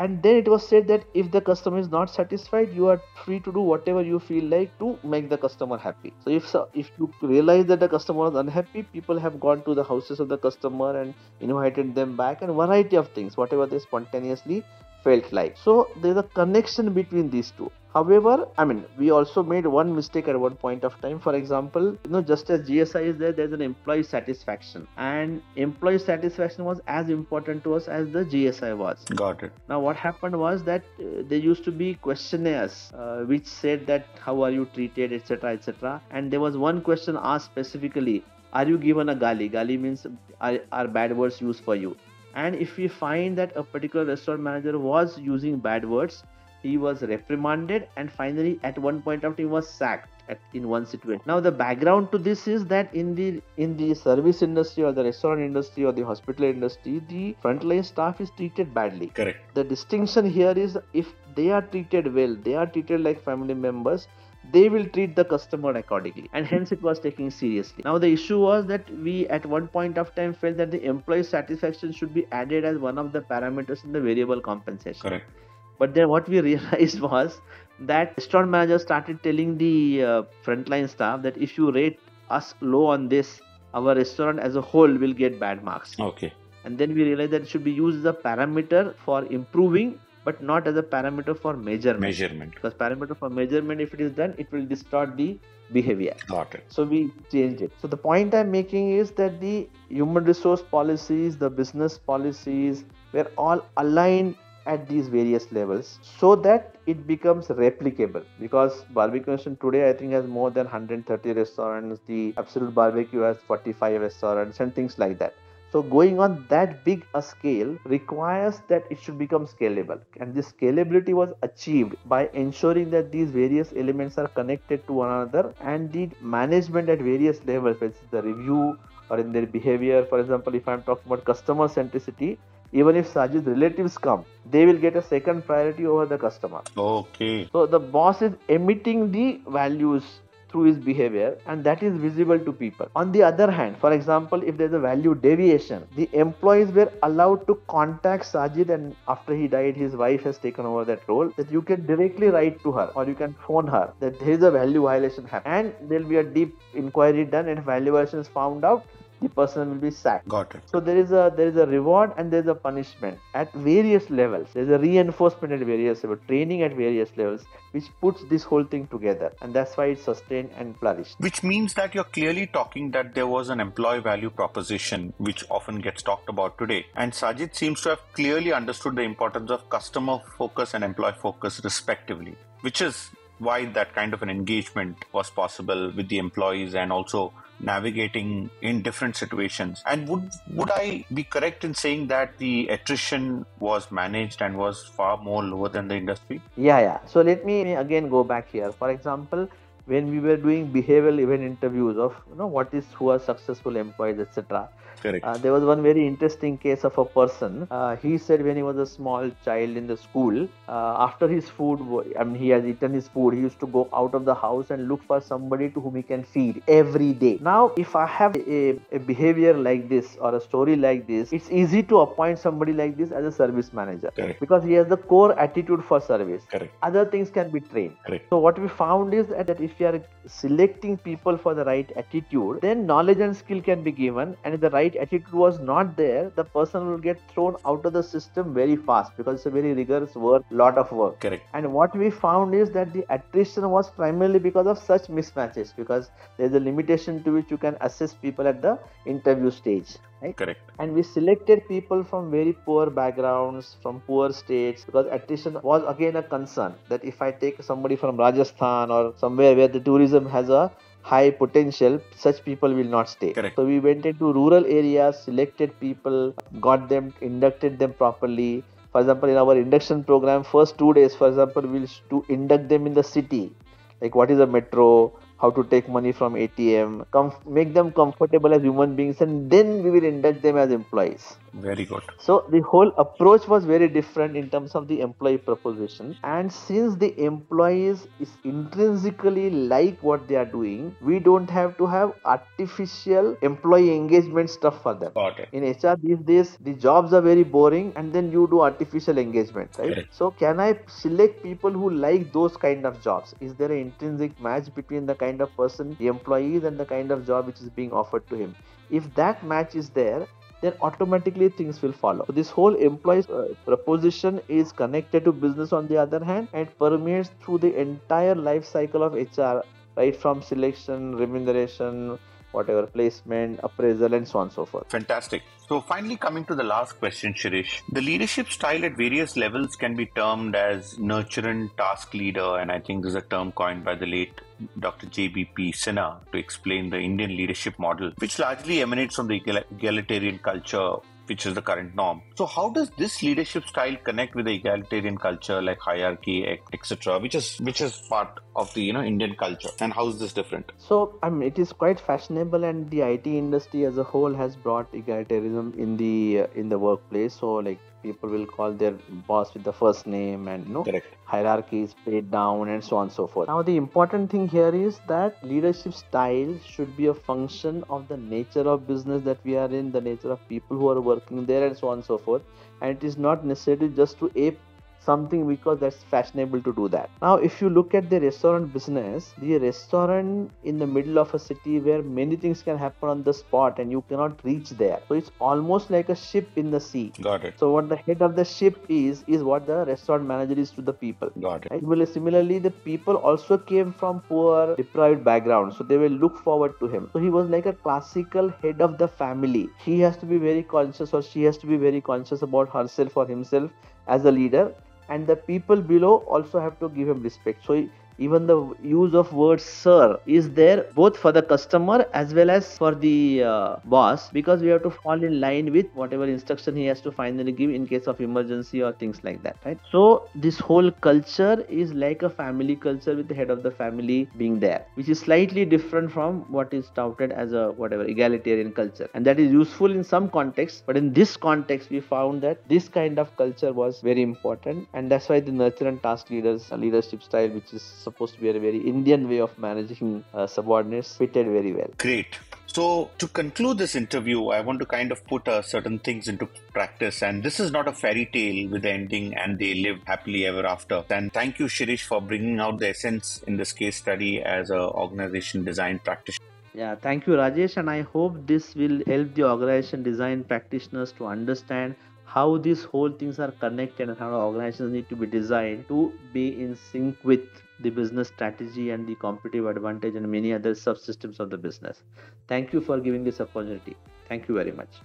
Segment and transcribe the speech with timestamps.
[0.00, 3.40] and then it was said that if the customer is not satisfied, you are free
[3.40, 6.12] to do whatever you feel like to make the customer happy.
[6.24, 9.74] So, if so, if you realize that the customer is unhappy, people have gone to
[9.74, 13.80] the houses of the customer and invited them back, and variety of things, whatever they
[13.80, 14.64] spontaneously
[15.08, 15.56] felt like.
[15.56, 17.70] So, there's a connection between these two.
[17.94, 21.18] However, I mean, we also made one mistake at one point of time.
[21.18, 25.98] For example, you know, just as GSI is there, there's an employee satisfaction, and employee
[25.98, 29.04] satisfaction was as important to us as the GSI was.
[29.22, 29.52] Got it.
[29.70, 34.06] Now, what happened was that uh, there used to be questionnaires uh, which said that
[34.20, 36.02] how are you treated, etc., etc.
[36.10, 40.06] And there was one question asked specifically are you given a gali gali means
[40.40, 41.96] are, are bad words used for you
[42.34, 46.22] and if we find that a particular restaurant manager was using bad words
[46.62, 50.84] he was reprimanded and finally at one point of time was sacked at, in one
[50.84, 51.22] situation.
[51.26, 55.04] Now the background to this is that in the in the service industry or the
[55.04, 59.08] restaurant industry or the hospital industry the frontline staff is treated badly.
[59.08, 59.54] Correct.
[59.54, 64.08] The distinction here is if they are treated well they are treated like family members
[64.52, 66.28] they will treat the customer accordingly.
[66.32, 67.82] And hence it was taken seriously.
[67.84, 71.22] Now the issue was that we at one point of time felt that the employee
[71.22, 75.00] satisfaction should be added as one of the parameters in the variable compensation.
[75.00, 75.30] Correct.
[75.78, 77.40] But then what we realized was
[77.80, 82.86] that restaurant manager started telling the uh, frontline staff that if you rate us low
[82.86, 83.40] on this
[83.74, 85.98] our restaurant as a whole will get bad marks.
[86.00, 86.32] Okay.
[86.64, 90.42] And then we realized that it should be used as a parameter for improving but
[90.42, 92.00] not as a parameter for measurement.
[92.00, 92.54] Measurement.
[92.54, 95.38] Because parameter for measurement if it is done it will distort the
[95.72, 96.16] behavior.
[96.26, 96.64] Got it.
[96.68, 97.72] So we changed it.
[97.80, 103.30] So the point i'm making is that the human resource policies the business policies were
[103.36, 108.24] all aligned at these various levels so that it becomes replicable.
[108.40, 112.00] Because barbecue nation today i think has more than 130 restaurants.
[112.06, 115.34] The absolute barbecue has 45 restaurants and things like that
[115.72, 120.52] so going on that big a scale requires that it should become scalable and this
[120.52, 125.92] scalability was achieved by ensuring that these various elements are connected to one another and
[125.92, 128.78] the management at various levels whether it's the review
[129.10, 132.36] or in their behavior for example if i'm talking about customer centricity
[132.72, 136.60] even if Sajid's relatives come, they will get a second priority over the customer.
[136.76, 137.48] Okay.
[137.52, 140.04] So the boss is emitting the values
[140.50, 142.88] through his behavior and that is visible to people.
[142.96, 147.46] On the other hand, for example, if there's a value deviation, the employees were allowed
[147.46, 151.50] to contact Sajid and after he died, his wife has taken over that role that
[151.50, 154.50] you can directly write to her or you can phone her that there is a
[154.50, 158.64] value violation happening and there'll be a deep inquiry done and if value is found
[158.64, 158.84] out,
[159.20, 160.28] the person will be sacked.
[160.28, 160.62] Got it.
[160.66, 164.08] So there is a there is a reward and there is a punishment at various
[164.10, 164.48] levels.
[164.54, 168.64] There is a reinforcement at various levels training at various levels which puts this whole
[168.64, 169.32] thing together.
[169.42, 171.16] And that's why it sustained and flourished.
[171.18, 175.80] Which means that you're clearly talking that there was an employee value proposition which often
[175.80, 176.86] gets talked about today.
[176.96, 181.60] And sajid seems to have clearly understood the importance of customer focus and employee focus
[181.64, 186.92] respectively which is why that kind of an engagement was possible with the employees and
[186.92, 189.82] also navigating in different situations.
[189.86, 194.84] And would would I be correct in saying that the attrition was managed and was
[194.84, 196.40] far more lower than the industry?
[196.56, 196.98] Yeah, yeah.
[197.06, 198.72] So let me again go back here.
[198.72, 199.48] For example,
[199.86, 203.76] when we were doing behavioral event interviews of you know what is who are successful
[203.76, 204.68] employees, etc
[205.02, 205.24] Correct.
[205.24, 207.66] Uh, there was one very interesting case of a person.
[207.70, 211.48] Uh, he said when he was a small child in the school, uh, after his
[211.48, 211.80] food,
[212.18, 214.70] I mean, he has eaten his food, he used to go out of the house
[214.70, 217.38] and look for somebody to whom he can feed every day.
[217.40, 221.50] Now, if I have a, a behavior like this or a story like this, it's
[221.50, 224.40] easy to appoint somebody like this as a service manager Correct.
[224.40, 226.42] because he has the core attitude for service.
[226.50, 226.74] Correct.
[226.82, 227.96] Other things can be trained.
[228.06, 228.26] Correct.
[228.30, 232.60] So, what we found is that if you are selecting people for the right attitude,
[232.62, 236.30] then knowledge and skill can be given, and the right right attitude was not there,
[236.36, 239.72] the person will get thrown out of the system very fast because it's a very
[239.72, 241.20] rigorous work, lot of work.
[241.20, 241.44] Correct.
[241.54, 246.10] And what we found is that the attrition was primarily because of such mismatches because
[246.36, 249.96] there's a limitation to which you can assess people at the interview stage.
[250.20, 250.36] Right?
[250.36, 250.60] Correct.
[250.80, 256.16] And we selected people from very poor backgrounds, from poor states, because attrition was again
[256.16, 256.74] a concern.
[256.88, 261.30] That if I take somebody from Rajasthan or somewhere where the tourism has a high
[261.30, 263.32] potential, such people will not stay.
[263.32, 263.54] Correct.
[263.56, 268.64] So we went into rural areas, selected people, got them, inducted them properly.
[268.90, 272.86] For example, in our induction program, first two days, for example, we'll to induct them
[272.86, 273.52] in the city,
[274.00, 277.06] like what is a metro, how to take money from ATM,
[277.46, 281.36] make them comfortable as human beings, and then we will induct them as employees.
[281.54, 282.02] Very good.
[282.18, 286.16] So the whole approach was very different in terms of the employee proposition.
[286.22, 291.86] And since the employees is intrinsically like what they are doing, we don't have to
[291.86, 295.12] have artificial employee engagement stuff for them.
[295.14, 295.48] Got it.
[295.52, 299.70] In HR these days, the jobs are very boring and then you do artificial engagement,
[299.78, 299.94] right?
[299.94, 300.14] Correct.
[300.14, 303.34] So can I select people who like those kind of jobs?
[303.40, 307.10] Is there an intrinsic match between the kind of person, the employees and the kind
[307.10, 308.54] of job which is being offered to him?
[308.90, 310.26] If that match is there,
[310.60, 312.24] then automatically things will follow.
[312.26, 316.68] So this whole employee uh, proposition is connected to business on the other hand and
[316.78, 319.62] permeates through the entire life cycle of HR,
[319.96, 322.18] right from selection, remuneration,
[322.52, 324.90] whatever placement, appraisal, and so on and so forth.
[324.90, 325.42] Fantastic.
[325.68, 329.94] So, finally, coming to the last question, Shirish, the leadership style at various levels can
[329.96, 333.94] be termed as nurturant task leader, and I think this is a term coined by
[333.94, 334.40] the late
[334.80, 335.06] Dr.
[335.06, 335.72] J.B.P.
[335.72, 339.36] Sinha to explain the Indian leadership model, which largely emanates from the
[339.70, 340.94] egalitarian culture
[341.28, 342.22] which is the current norm.
[342.34, 347.34] So, how does this leadership style connect with the egalitarian culture, like hierarchy, etc., which
[347.34, 350.72] is which is part of the you know Indian culture, and how is this different?
[350.78, 354.56] So, I mean, it is quite fashionable, and the IT industry as a whole has
[354.56, 357.34] brought egalitarianism in the uh, in the workplace.
[357.34, 358.92] So, like people will call their
[359.26, 361.14] boss with the first name and you know Correct.
[361.24, 364.74] hierarchy is paid down and so on and so forth now the important thing here
[364.74, 369.56] is that leadership style should be a function of the nature of business that we
[369.56, 372.18] are in the nature of people who are working there and so on and so
[372.18, 372.42] forth
[372.80, 374.58] and it is not necessarily just to ape
[375.08, 377.10] something because that's fashionable to do that.
[377.22, 381.38] Now, if you look at the restaurant business, the restaurant in the middle of a
[381.48, 385.00] city where many things can happen on the spot and you cannot reach there.
[385.08, 387.06] So it's almost like a ship in the sea.
[387.28, 387.58] Got it.
[387.58, 390.82] So what the head of the ship is is what the restaurant manager is to
[390.90, 391.30] the people.
[391.40, 391.72] Got it.
[391.72, 391.82] Right?
[391.82, 396.74] Well, similarly, the people also came from poor, deprived background, so they will look forward
[396.80, 397.08] to him.
[397.12, 399.68] So he was like a classical head of the family.
[399.84, 403.16] He has to be very conscious, or she has to be very conscious about herself
[403.16, 403.70] or himself
[404.06, 404.74] as a leader
[405.08, 407.64] and the people below also have to give him respect.
[407.64, 412.50] So even the use of word sir is there both for the customer as well
[412.50, 416.74] as for the uh, boss because we have to fall in line with whatever instruction
[416.76, 419.78] he has to finally give in case of emergency or things like that right?
[419.92, 424.28] So this whole culture is like a family culture with the head of the family
[424.36, 429.08] being there which is slightly different from what is touted as a whatever egalitarian culture.
[429.14, 432.88] And that is useful in some context but in this context we found that this
[432.88, 437.48] kind of culture was very important and that's why the nurturant task leaders leadership style
[437.48, 441.72] which is supposed to be a very Indian way of managing uh, subordinates fitted very
[441.72, 441.90] well.
[441.98, 442.38] Great.
[442.78, 446.46] So, to conclude this interview, I want to kind of put uh, certain things into
[446.74, 447.22] practice.
[447.22, 450.66] And this is not a fairy tale with the ending and they live happily ever
[450.66, 451.02] after.
[451.08, 454.80] And thank you, Shirish, for bringing out the essence in this case study as an
[454.80, 456.46] organization design practitioner.
[456.74, 457.78] Yeah, thank you, Rajesh.
[457.78, 461.96] And I hope this will help the organization design practitioners to understand
[462.34, 466.48] how these whole things are connected and how organizations need to be designed to be
[466.62, 467.46] in sync with
[467.80, 472.02] the business strategy and the competitive advantage and many other subsystems of the business.
[472.46, 473.96] Thank you for giving this opportunity.
[474.28, 475.00] Thank you very much.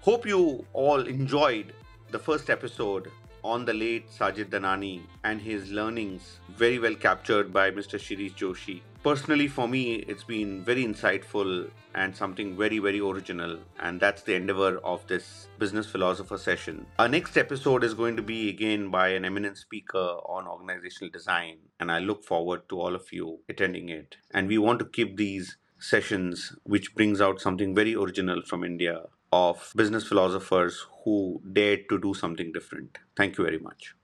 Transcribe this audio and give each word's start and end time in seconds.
Hope 0.00 0.26
you 0.26 0.64
all 0.72 1.00
enjoyed 1.00 1.72
the 2.10 2.18
first 2.18 2.50
episode 2.50 3.10
on 3.42 3.64
the 3.64 3.74
late 3.74 4.10
Sajid 4.10 4.50
Dhanani 4.50 5.02
and 5.24 5.40
his 5.40 5.70
learnings, 5.70 6.40
very 6.56 6.78
well 6.78 6.94
captured 6.94 7.52
by 7.52 7.70
Mr. 7.70 7.98
Shirish 7.98 8.34
Joshi. 8.34 8.80
Personally, 9.02 9.48
for 9.48 9.66
me, 9.66 9.94
it's 9.94 10.24
been 10.24 10.62
very 10.62 10.84
insightful 10.84 11.70
and 11.94 12.14
something 12.14 12.56
very, 12.56 12.78
very 12.78 13.00
original, 13.00 13.58
and 13.78 13.98
that's 13.98 14.22
the 14.22 14.34
endeavor 14.34 14.78
of 14.84 15.06
this 15.06 15.48
business 15.58 15.86
philosopher 15.86 16.36
session. 16.36 16.86
Our 16.98 17.08
next 17.08 17.36
episode 17.36 17.82
is 17.82 17.94
going 17.94 18.16
to 18.16 18.22
be 18.22 18.48
again 18.50 18.90
by 18.90 19.08
an 19.08 19.24
eminent 19.24 19.56
speaker 19.56 20.18
on 20.26 20.46
organizational 20.46 21.10
design, 21.10 21.58
and 21.80 21.90
I 21.90 21.98
look 21.98 22.24
forward 22.24 22.68
to 22.68 22.80
all 22.80 22.94
of 22.94 23.12
you 23.12 23.40
attending 23.48 23.88
it. 23.88 24.16
And 24.32 24.48
we 24.48 24.58
want 24.58 24.78
to 24.80 24.84
keep 24.84 25.16
these 25.16 25.56
sessions, 25.78 26.54
which 26.64 26.94
brings 26.94 27.20
out 27.20 27.40
something 27.40 27.74
very 27.74 27.94
original 27.94 28.42
from 28.42 28.64
India, 28.64 29.04
of 29.32 29.72
business 29.76 30.06
philosophers 30.06 30.86
who 31.04 31.40
dared 31.52 31.88
to 31.88 32.00
do 32.00 32.14
something 32.14 32.52
different. 32.52 32.98
Thank 33.16 33.38
you 33.38 33.44
very 33.44 33.58
much. 33.58 33.94